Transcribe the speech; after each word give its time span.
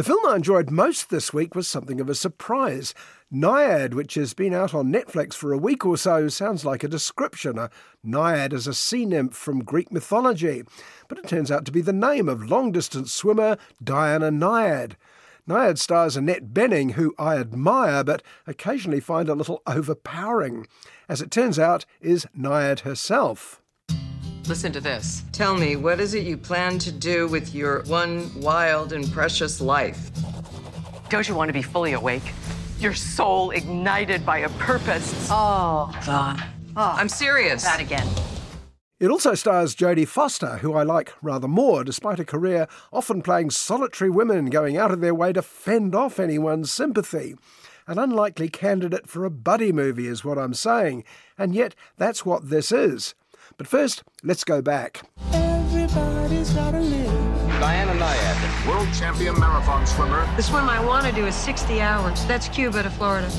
The 0.00 0.04
film 0.04 0.24
I 0.24 0.36
enjoyed 0.36 0.70
most 0.70 1.10
this 1.10 1.34
week 1.34 1.54
was 1.54 1.68
something 1.68 2.00
of 2.00 2.08
a 2.08 2.14
surprise. 2.14 2.94
Nyad, 3.30 3.92
which 3.92 4.14
has 4.14 4.32
been 4.32 4.54
out 4.54 4.72
on 4.72 4.90
Netflix 4.90 5.34
for 5.34 5.52
a 5.52 5.58
week 5.58 5.84
or 5.84 5.98
so, 5.98 6.26
sounds 6.28 6.64
like 6.64 6.82
a 6.82 6.88
description. 6.88 7.58
A 7.58 7.68
naiad 8.02 8.54
is 8.54 8.66
a 8.66 8.72
sea 8.72 9.04
nymph 9.04 9.34
from 9.34 9.62
Greek 9.62 9.92
mythology, 9.92 10.62
but 11.08 11.18
it 11.18 11.28
turns 11.28 11.50
out 11.50 11.66
to 11.66 11.70
be 11.70 11.82
the 11.82 11.92
name 11.92 12.30
of 12.30 12.48
long 12.48 12.72
distance 12.72 13.12
swimmer 13.12 13.58
Diana 13.84 14.30
Nyad. 14.30 14.92
Nyad 15.46 15.76
stars 15.76 16.16
Annette 16.16 16.54
Bening, 16.54 16.92
who 16.92 17.14
I 17.18 17.36
admire 17.36 18.02
but 18.02 18.22
occasionally 18.46 19.00
find 19.00 19.28
a 19.28 19.34
little 19.34 19.60
overpowering. 19.66 20.66
As 21.10 21.20
it 21.20 21.30
turns 21.30 21.58
out, 21.58 21.84
is 22.00 22.26
Nyad 22.34 22.80
herself. 22.80 23.59
Listen 24.48 24.72
to 24.72 24.80
this. 24.80 25.22
Tell 25.32 25.56
me, 25.56 25.76
what 25.76 26.00
is 26.00 26.14
it 26.14 26.24
you 26.24 26.36
plan 26.36 26.78
to 26.80 26.90
do 26.90 27.28
with 27.28 27.54
your 27.54 27.82
one 27.84 28.30
wild 28.40 28.92
and 28.92 29.10
precious 29.12 29.60
life? 29.60 30.10
Don't 31.08 31.28
you 31.28 31.34
want 31.34 31.48
to 31.48 31.52
be 31.52 31.62
fully 31.62 31.92
awake? 31.92 32.32
Your 32.78 32.94
soul 32.94 33.50
ignited 33.50 34.24
by 34.24 34.38
a 34.38 34.48
purpose. 34.50 35.28
Oh, 35.30 35.92
God. 36.06 36.42
Oh, 36.76 36.94
I'm 36.96 37.08
serious. 37.08 37.62
That 37.64 37.80
again. 37.80 38.06
It 38.98 39.10
also 39.10 39.34
stars 39.34 39.74
Jodie 39.74 40.06
Foster, 40.06 40.58
who 40.58 40.74
I 40.74 40.82
like 40.82 41.12
rather 41.22 41.48
more, 41.48 41.84
despite 41.84 42.20
a 42.20 42.24
career 42.24 42.68
often 42.92 43.22
playing 43.22 43.50
solitary 43.50 44.10
women 44.10 44.50
going 44.50 44.76
out 44.76 44.90
of 44.90 45.00
their 45.00 45.14
way 45.14 45.32
to 45.32 45.42
fend 45.42 45.94
off 45.94 46.20
anyone's 46.20 46.70
sympathy. 46.70 47.34
An 47.86 47.98
unlikely 47.98 48.48
candidate 48.48 49.08
for 49.08 49.24
a 49.24 49.30
buddy 49.30 49.72
movie, 49.72 50.06
is 50.06 50.24
what 50.24 50.38
I'm 50.38 50.54
saying, 50.54 51.04
and 51.38 51.54
yet 51.54 51.74
that's 51.96 52.26
what 52.26 52.50
this 52.50 52.70
is. 52.70 53.14
But 53.56 53.66
first, 53.66 54.02
let's 54.22 54.44
go 54.44 54.62
back. 54.62 55.02
Everybody's 55.32 56.50
gotta 56.50 56.80
live. 56.80 57.30
Diana 57.60 57.92
Nyad, 57.92 58.66
world 58.66 58.88
champion 58.94 59.38
marathon 59.38 59.86
swimmer. 59.86 60.26
The 60.36 60.42
swim 60.42 60.68
I 60.68 60.82
want 60.84 61.06
to 61.06 61.12
do 61.12 61.26
is 61.26 61.34
60 61.34 61.80
hours. 61.80 62.24
That's 62.24 62.48
Cuba 62.48 62.82
to 62.82 62.90
Florida. 62.90 63.30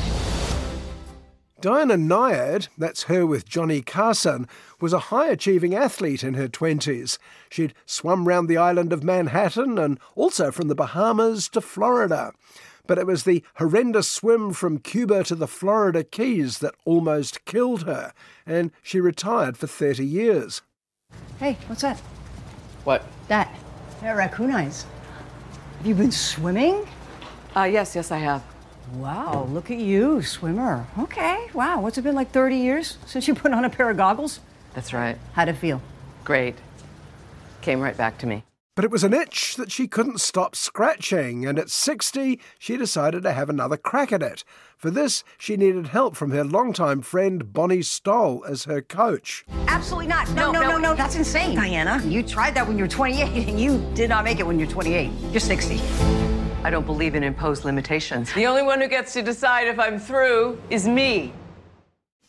Diana 1.62 1.96
Nyad, 1.96 2.70
that's 2.76 3.04
her 3.04 3.26
with 3.26 3.48
Johnny 3.48 3.84
Carson, 3.84 4.48
was 4.80 4.94
a 4.94 5.10
high 5.10 5.28
achieving 5.28 5.76
athlete 5.76 6.24
in 6.24 6.34
her 6.34 6.48
20s. 6.48 7.20
She'd 7.52 7.76
swum 7.86 8.28
round 8.28 8.48
the 8.48 8.58
island 8.58 8.92
of 8.92 9.04
Manhattan 9.04 9.78
and 9.78 10.00
also 10.16 10.52
from 10.52 10.70
the 10.70 10.76
Bahamas 10.76 11.48
to 11.50 11.62
Florida. 11.62 12.34
But 12.88 12.98
it 12.98 13.08
was 13.08 13.24
the 13.24 13.44
horrendous 13.56 14.10
swim 14.10 14.54
from 14.54 14.80
Cuba 14.80 15.24
to 15.26 15.36
the 15.36 15.48
Florida 15.48 16.04
Keys 16.04 16.60
that 16.60 16.76
almost 16.86 17.46
killed 17.46 17.84
her, 17.84 18.14
and 18.46 18.72
she 18.82 19.00
retired 19.00 19.58
for 19.58 19.68
30 19.68 20.06
years. 20.06 20.62
Hey, 21.40 21.58
what's 21.68 21.82
that? 21.82 22.00
What? 22.84 23.04
That. 23.28 23.54
They're 24.02 24.16
raccoon 24.16 24.52
eyes. 24.52 24.86
Have 25.78 25.86
you 25.86 25.96
been 25.96 26.12
swimming? 26.12 26.88
Uh, 27.56 27.64
yes, 27.64 27.96
yes, 27.96 28.12
I 28.12 28.18
have. 28.18 28.44
Wow, 28.96 29.48
look 29.52 29.72
at 29.72 29.78
you, 29.78 30.22
swimmer. 30.22 30.86
Okay, 31.00 31.48
wow. 31.54 31.82
What's 31.82 31.98
it 31.98 32.02
been 32.02 32.16
like 32.16 32.32
30 32.32 32.58
years 32.58 32.98
since 33.06 33.28
you 33.28 33.36
put 33.36 33.54
on 33.54 33.64
a 33.64 33.70
pair 33.70 33.90
of 33.90 33.98
goggles? 33.98 34.42
That's 34.74 34.94
right. 34.94 35.18
How'd 35.34 35.50
it 35.50 35.54
feel? 35.54 35.82
Great. 36.24 36.56
Came 37.62 37.80
right 37.80 37.96
back 37.96 38.18
to 38.20 38.28
me. 38.28 38.44
But 38.74 38.86
it 38.86 38.92
was 38.92 39.04
an 39.04 39.14
itch 39.14 39.58
that 39.58 39.70
she 39.70 39.86
couldn't 39.86 40.22
stop 40.22 40.56
scratching, 40.56 41.46
and 41.46 41.60
at 41.60 41.70
60, 41.70 42.40
she 42.58 42.78
decided 42.78 43.22
to 43.24 43.34
have 43.34 43.50
another 43.50 43.76
crack 43.76 44.14
at 44.14 44.24
it. 44.24 44.46
For 44.78 44.90
this, 44.90 45.26
she 45.38 45.58
needed 45.58 45.88
help 45.88 46.16
from 46.16 46.32
her 46.32 46.46
longtime 46.46 47.02
friend 47.02 47.52
Bonnie 47.52 47.82
Stoll 47.82 48.46
as 48.48 48.64
her 48.64 48.82
coach. 48.82 49.44
Absolutely 49.68 50.08
not. 50.08 50.32
No, 50.32 50.54
no, 50.54 50.62
no, 50.62 50.70
no, 50.70 50.78
no. 50.78 50.96
That's 50.96 51.16
insane. 51.16 51.54
Diana, 51.54 52.02
you 52.06 52.24
tried 52.24 52.56
that 52.56 52.66
when 52.66 52.78
you 52.78 52.86
were 52.86 52.90
28, 52.90 53.50
and 53.50 53.60
you 53.60 53.86
did 53.94 54.08
not 54.08 54.24
make 54.24 54.40
it 54.40 54.48
when 54.48 54.58
you're 54.58 54.70
28. 54.70 55.12
You're 55.32 55.42
60. 55.42 55.82
I 56.64 56.70
don't 56.70 56.86
believe 56.86 57.14
in 57.16 57.24
imposed 57.26 57.66
limitations. 57.66 58.32
The 58.34 58.48
only 58.48 58.64
one 58.64 58.80
who 58.80 58.88
gets 58.88 59.12
to 59.14 59.22
decide 59.22 59.68
if 59.68 59.80
I'm 59.80 60.00
through 60.00 60.62
is 60.70 60.88
me. 60.88 61.34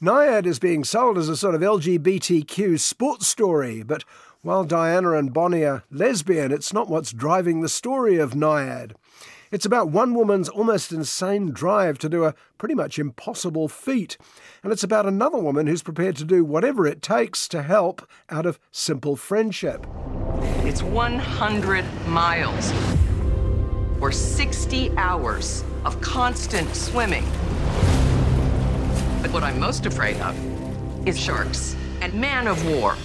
Nyad 0.03 0.47
is 0.47 0.59
being 0.59 0.83
sold 0.83 1.17
as 1.19 1.29
a 1.29 1.37
sort 1.37 1.55
of 1.55 1.61
LGBTQ 1.61 2.81
sports 2.81 3.29
story, 3.29 3.85
but 3.85 4.03
while 4.43 4.65
Diana 4.65 5.13
and 5.13 5.33
Bonnie 5.33 5.65
are 5.65 5.85
lesbian, 5.89 6.51
it's 6.51 6.73
not 6.73 6.89
what's 6.89 7.13
driving 7.13 7.61
the 7.61 7.69
story 7.69 8.19
of 8.19 8.33
Nyad. 8.33 8.93
It's 9.53 9.65
about 9.65 9.91
one 9.91 10.15
woman's 10.15 10.49
almost 10.49 10.91
insane 10.91 11.53
drive 11.53 11.97
to 11.99 12.09
do 12.09 12.25
a 12.25 12.35
pretty 12.59 12.75
much 12.75 12.99
impossible 12.99 13.69
feat. 13.69 14.17
And 14.65 14.73
it's 14.73 14.83
about 14.83 15.07
another 15.07 15.39
woman 15.39 15.69
who's 15.69 15.83
prepared 15.85 16.17
to 16.17 16.25
do 16.25 16.45
whatever 16.45 16.87
it 16.87 17.03
takes 17.03 17.47
to 17.49 17.63
help 17.63 18.09
out 18.31 18.45
of 18.45 18.59
simple 18.73 19.15
friendship. 19.15 19.87
It's 20.65 20.83
100 20.83 21.85
miles 22.09 22.73
or 24.01 24.11
60 24.11 24.91
hours 24.97 25.63
of 25.85 26.01
constant 26.01 26.75
swimming. 26.75 27.25
But 29.21 29.31
what 29.33 29.45
I'm 29.45 29.61
most 29.61 29.87
afraid 29.87 30.17
of 30.17 30.37
is 31.07 31.17
sharks 31.17 31.77
and 32.01 32.13
man 32.15 32.49
of 32.49 32.67
war. 32.67 32.97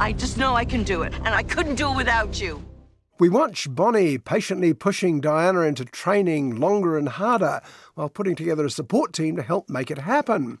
I 0.00 0.12
just 0.12 0.38
know 0.38 0.54
I 0.54 0.64
can 0.64 0.82
do 0.82 1.02
it, 1.02 1.12
and 1.12 1.28
I 1.28 1.42
couldn't 1.42 1.74
do 1.74 1.90
it 1.90 1.96
without 1.96 2.40
you. 2.40 2.64
We 3.18 3.28
watch 3.28 3.66
Bonnie 3.68 4.16
patiently 4.16 4.72
pushing 4.72 5.20
Diana 5.20 5.60
into 5.60 5.84
training 5.84 6.56
longer 6.56 6.96
and 6.96 7.06
harder 7.06 7.60
while 7.96 8.08
putting 8.08 8.34
together 8.34 8.64
a 8.64 8.70
support 8.70 9.12
team 9.12 9.36
to 9.36 9.42
help 9.42 9.68
make 9.68 9.90
it 9.90 9.98
happen. 9.98 10.58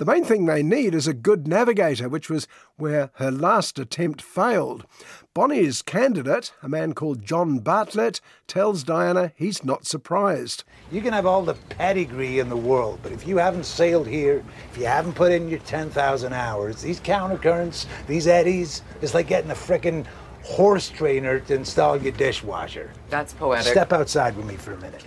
The 0.00 0.06
main 0.06 0.24
thing 0.24 0.46
they 0.46 0.62
need 0.62 0.94
is 0.94 1.06
a 1.06 1.12
good 1.12 1.46
navigator, 1.46 2.08
which 2.08 2.30
was 2.30 2.48
where 2.76 3.10
her 3.16 3.30
last 3.30 3.78
attempt 3.78 4.22
failed. 4.22 4.86
Bonnie's 5.34 5.82
candidate, 5.82 6.54
a 6.62 6.70
man 6.70 6.94
called 6.94 7.22
John 7.22 7.58
Bartlett, 7.58 8.22
tells 8.46 8.82
Diana 8.82 9.32
he's 9.36 9.62
not 9.62 9.84
surprised. 9.84 10.64
You 10.90 11.02
can 11.02 11.12
have 11.12 11.26
all 11.26 11.42
the 11.42 11.52
pedigree 11.68 12.38
in 12.38 12.48
the 12.48 12.56
world, 12.56 13.00
but 13.02 13.12
if 13.12 13.28
you 13.28 13.36
haven't 13.36 13.66
sailed 13.66 14.06
here, 14.06 14.42
if 14.72 14.78
you 14.78 14.86
haven't 14.86 15.16
put 15.16 15.32
in 15.32 15.50
your 15.50 15.58
10,000 15.58 16.32
hours, 16.32 16.80
these 16.80 16.98
countercurrents, 16.98 17.84
these 18.06 18.26
eddies, 18.26 18.80
it's 19.02 19.12
like 19.12 19.26
getting 19.26 19.50
a 19.50 19.54
frickin' 19.54 20.06
horse 20.42 20.88
trainer 20.88 21.40
to 21.40 21.54
install 21.54 21.98
your 21.98 22.12
dishwasher. 22.12 22.90
That's 23.10 23.34
poetic. 23.34 23.66
Step 23.66 23.92
outside 23.92 24.34
with 24.34 24.46
me 24.46 24.56
for 24.56 24.72
a 24.72 24.80
minute. 24.80 25.04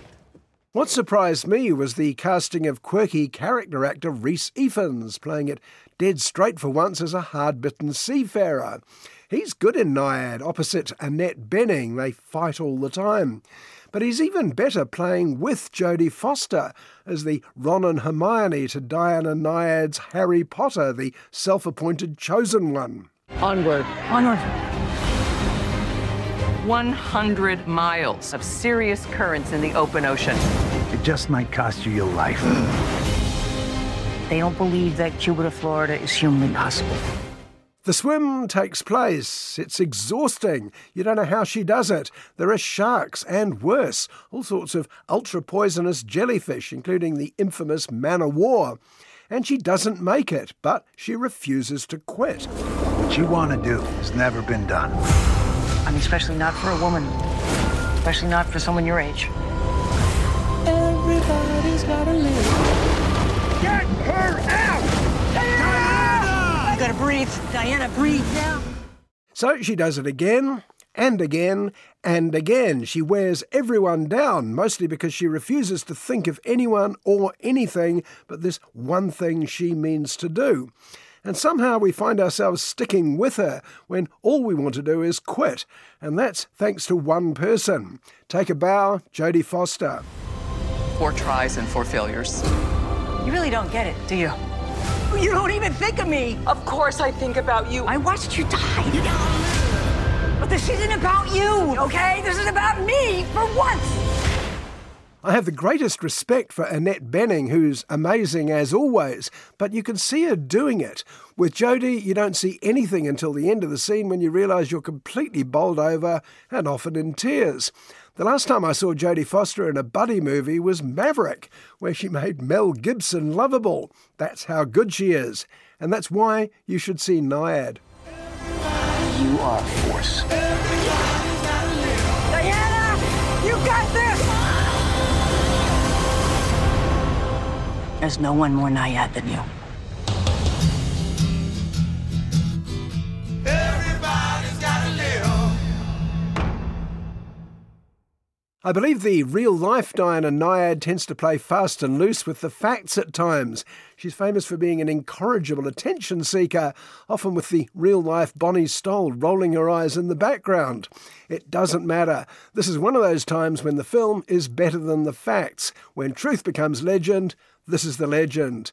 What 0.74 0.90
surprised 0.90 1.46
me 1.46 1.72
was 1.72 1.94
the 1.94 2.14
casting 2.14 2.66
of 2.66 2.82
quirky 2.82 3.28
character 3.28 3.84
actor 3.84 4.10
Rhys 4.10 4.50
Ifans, 4.56 5.20
playing 5.20 5.46
it 5.46 5.60
dead 5.98 6.20
straight 6.20 6.58
for 6.58 6.68
once 6.68 7.00
as 7.00 7.14
a 7.14 7.20
hard 7.20 7.60
bitten 7.60 7.92
seafarer. 7.92 8.80
He's 9.28 9.52
good 9.52 9.76
in 9.76 9.94
Nyad, 9.94 10.42
opposite 10.42 10.90
Annette 10.98 11.48
Bening. 11.48 11.96
They 11.96 12.10
fight 12.10 12.60
all 12.60 12.76
the 12.76 12.90
time. 12.90 13.42
But 13.92 14.02
he's 14.02 14.20
even 14.20 14.50
better 14.50 14.84
playing 14.84 15.38
with 15.38 15.70
Jodie 15.70 16.10
Foster 16.10 16.72
as 17.06 17.22
the 17.22 17.40
Ron 17.54 17.84
and 17.84 18.00
Hermione 18.00 18.66
to 18.66 18.80
Diana 18.80 19.36
Nyad's 19.36 19.98
Harry 20.12 20.42
Potter, 20.42 20.92
the 20.92 21.14
self 21.30 21.66
appointed 21.66 22.18
chosen 22.18 22.72
one. 22.72 23.10
Onward. 23.40 23.86
Onward. 24.10 24.83
100 26.66 27.68
miles 27.68 28.32
of 28.32 28.42
serious 28.42 29.04
currents 29.06 29.52
in 29.52 29.60
the 29.60 29.72
open 29.74 30.04
ocean. 30.04 30.36
It 30.92 31.02
just 31.02 31.28
might 31.28 31.52
cost 31.52 31.84
you 31.84 31.92
your 31.92 32.12
life. 32.12 32.40
They 34.30 34.38
don't 34.38 34.56
believe 34.56 34.96
that 34.96 35.18
Cuba 35.18 35.42
to 35.42 35.50
Florida 35.50 36.00
is 36.00 36.10
humanly 36.10 36.54
possible. 36.54 36.96
The 37.82 37.92
swim 37.92 38.48
takes 38.48 38.80
place. 38.80 39.58
It's 39.58 39.78
exhausting. 39.78 40.72
You 40.94 41.02
don't 41.02 41.16
know 41.16 41.26
how 41.26 41.44
she 41.44 41.64
does 41.64 41.90
it. 41.90 42.10
There 42.38 42.50
are 42.50 42.56
sharks 42.56 43.24
and 43.24 43.62
worse, 43.62 44.08
all 44.30 44.42
sorts 44.42 44.74
of 44.74 44.88
ultra 45.06 45.42
poisonous 45.42 46.02
jellyfish, 46.02 46.72
including 46.72 47.16
the 47.16 47.34
infamous 47.36 47.90
man 47.90 48.22
o' 48.22 48.28
war. 48.28 48.78
And 49.28 49.46
she 49.46 49.58
doesn't 49.58 50.00
make 50.00 50.32
it, 50.32 50.54
but 50.62 50.86
she 50.96 51.14
refuses 51.14 51.86
to 51.88 51.98
quit. 51.98 52.44
What 52.44 53.18
you 53.18 53.26
want 53.26 53.50
to 53.50 53.62
do 53.62 53.80
has 53.80 54.14
never 54.14 54.40
been 54.40 54.66
done. 54.66 55.33
I 55.86 55.90
mean, 55.90 56.00
especially 56.00 56.36
not 56.36 56.54
for 56.54 56.70
a 56.70 56.80
woman. 56.80 57.04
Especially 57.98 58.28
not 58.28 58.46
for 58.46 58.58
someone 58.58 58.86
your 58.86 58.98
age. 58.98 59.28
Everybody's 60.66 61.84
gotta 61.84 62.12
live. 62.12 62.46
Get 63.62 63.84
her 63.84 64.40
out! 64.50 64.84
You 66.72 66.80
gotta 66.80 66.94
breathe. 66.94 67.30
Diana, 67.52 67.88
breathe 67.94 68.24
now. 68.34 68.62
So 69.32 69.62
she 69.62 69.76
does 69.76 69.98
it 69.98 70.06
again 70.06 70.62
and 70.94 71.20
again 71.20 71.72
and 72.02 72.34
again. 72.34 72.84
She 72.84 73.02
wears 73.02 73.44
everyone 73.52 74.06
down, 74.06 74.54
mostly 74.54 74.86
because 74.86 75.12
she 75.12 75.26
refuses 75.26 75.82
to 75.84 75.94
think 75.94 76.26
of 76.26 76.40
anyone 76.44 76.96
or 77.04 77.34
anything 77.40 78.02
but 78.26 78.42
this 78.42 78.58
one 78.72 79.10
thing 79.10 79.46
she 79.46 79.74
means 79.74 80.16
to 80.16 80.28
do. 80.28 80.70
And 81.24 81.36
somehow 81.36 81.78
we 81.78 81.90
find 81.90 82.20
ourselves 82.20 82.60
sticking 82.60 83.16
with 83.16 83.36
her 83.36 83.62
when 83.86 84.08
all 84.22 84.44
we 84.44 84.54
want 84.54 84.74
to 84.74 84.82
do 84.82 85.02
is 85.02 85.18
quit. 85.18 85.64
And 86.00 86.18
that's 86.18 86.44
thanks 86.54 86.86
to 86.86 86.96
one 86.96 87.32
person. 87.32 87.98
Take 88.28 88.50
a 88.50 88.54
bow, 88.54 89.00
Jodie 89.12 89.44
Foster. 89.44 90.02
Four 90.98 91.12
tries 91.12 91.56
and 91.56 91.66
four 91.66 91.84
failures. 91.84 92.42
You 93.24 93.32
really 93.32 93.50
don't 93.50 93.72
get 93.72 93.86
it, 93.86 93.96
do 94.06 94.16
you? 94.16 94.30
You 95.18 95.30
don't 95.30 95.52
even 95.52 95.72
think 95.72 95.98
of 95.98 96.08
me. 96.08 96.38
Of 96.46 96.62
course 96.66 97.00
I 97.00 97.10
think 97.10 97.38
about 97.38 97.72
you. 97.72 97.84
I 97.86 97.96
watched 97.96 98.36
you 98.36 98.44
die. 98.44 100.38
But 100.40 100.50
this 100.50 100.68
isn't 100.68 100.92
about 100.92 101.34
you, 101.34 101.74
okay? 101.80 102.20
This 102.22 102.38
is 102.38 102.46
about 102.46 102.84
me 102.84 103.24
for 103.32 103.46
once. 103.56 104.03
I 105.26 105.32
have 105.32 105.46
the 105.46 105.52
greatest 105.52 106.04
respect 106.04 106.52
for 106.52 106.66
Annette 106.66 107.10
Bening, 107.10 107.48
who's 107.48 107.86
amazing 107.88 108.50
as 108.50 108.74
always, 108.74 109.30
but 109.56 109.72
you 109.72 109.82
can 109.82 109.96
see 109.96 110.24
her 110.24 110.36
doing 110.36 110.82
it. 110.82 111.02
With 111.34 111.54
Jodie, 111.54 112.04
you 112.04 112.12
don't 112.12 112.36
see 112.36 112.58
anything 112.60 113.08
until 113.08 113.32
the 113.32 113.50
end 113.50 113.64
of 113.64 113.70
the 113.70 113.78
scene 113.78 114.10
when 114.10 114.20
you 114.20 114.30
realise 114.30 114.70
you're 114.70 114.82
completely 114.82 115.42
bowled 115.42 115.78
over 115.78 116.20
and 116.50 116.68
often 116.68 116.94
in 116.94 117.14
tears. 117.14 117.72
The 118.16 118.24
last 118.24 118.46
time 118.46 118.66
I 118.66 118.72
saw 118.72 118.92
Jodie 118.92 119.26
Foster 119.26 119.66
in 119.70 119.78
a 119.78 119.82
buddy 119.82 120.20
movie 120.20 120.60
was 120.60 120.82
Maverick, 120.82 121.48
where 121.78 121.94
she 121.94 122.08
made 122.10 122.42
Mel 122.42 122.74
Gibson 122.74 123.32
lovable. 123.32 123.90
That's 124.18 124.44
how 124.44 124.64
good 124.64 124.92
she 124.92 125.12
is, 125.12 125.46
and 125.80 125.90
that's 125.90 126.10
why 126.10 126.50
you 126.66 126.76
should 126.76 127.00
see 127.00 127.22
Nyad. 127.22 127.78
You 129.22 129.38
are 129.38 129.62
force. 129.62 130.22
Diana, 132.30 133.00
you 133.46 133.52
got 133.64 133.90
this. 133.94 134.33
There's 138.04 138.18
no 138.18 138.34
one 138.34 138.54
more 138.54 138.68
Nyad 138.68 139.14
than 139.14 139.26
you. 139.30 139.63
I 148.66 148.72
believe 148.72 149.02
the 149.02 149.24
real 149.24 149.54
life 149.54 149.92
Diana 149.92 150.30
Nyad 150.30 150.80
tends 150.80 151.04
to 151.04 151.14
play 151.14 151.36
fast 151.36 151.82
and 151.82 151.98
loose 151.98 152.24
with 152.24 152.40
the 152.40 152.48
facts 152.48 152.96
at 152.96 153.12
times. 153.12 153.62
She's 153.94 154.14
famous 154.14 154.46
for 154.46 154.56
being 154.56 154.80
an 154.80 154.88
incorrigible 154.88 155.68
attention 155.68 156.24
seeker, 156.24 156.72
often 157.06 157.34
with 157.34 157.50
the 157.50 157.68
real 157.74 158.02
life 158.02 158.32
Bonnie 158.34 158.66
Stoll 158.66 159.12
rolling 159.12 159.52
her 159.52 159.68
eyes 159.68 159.98
in 159.98 160.08
the 160.08 160.14
background. 160.14 160.88
It 161.28 161.50
doesn't 161.50 161.86
matter. 161.86 162.24
This 162.54 162.66
is 162.66 162.78
one 162.78 162.96
of 162.96 163.02
those 163.02 163.26
times 163.26 163.62
when 163.62 163.76
the 163.76 163.84
film 163.84 164.24
is 164.28 164.48
better 164.48 164.78
than 164.78 165.02
the 165.02 165.12
facts. 165.12 165.74
When 165.92 166.14
truth 166.14 166.42
becomes 166.42 166.82
legend, 166.82 167.34
this 167.66 167.84
is 167.84 167.98
the 167.98 168.06
legend. 168.06 168.72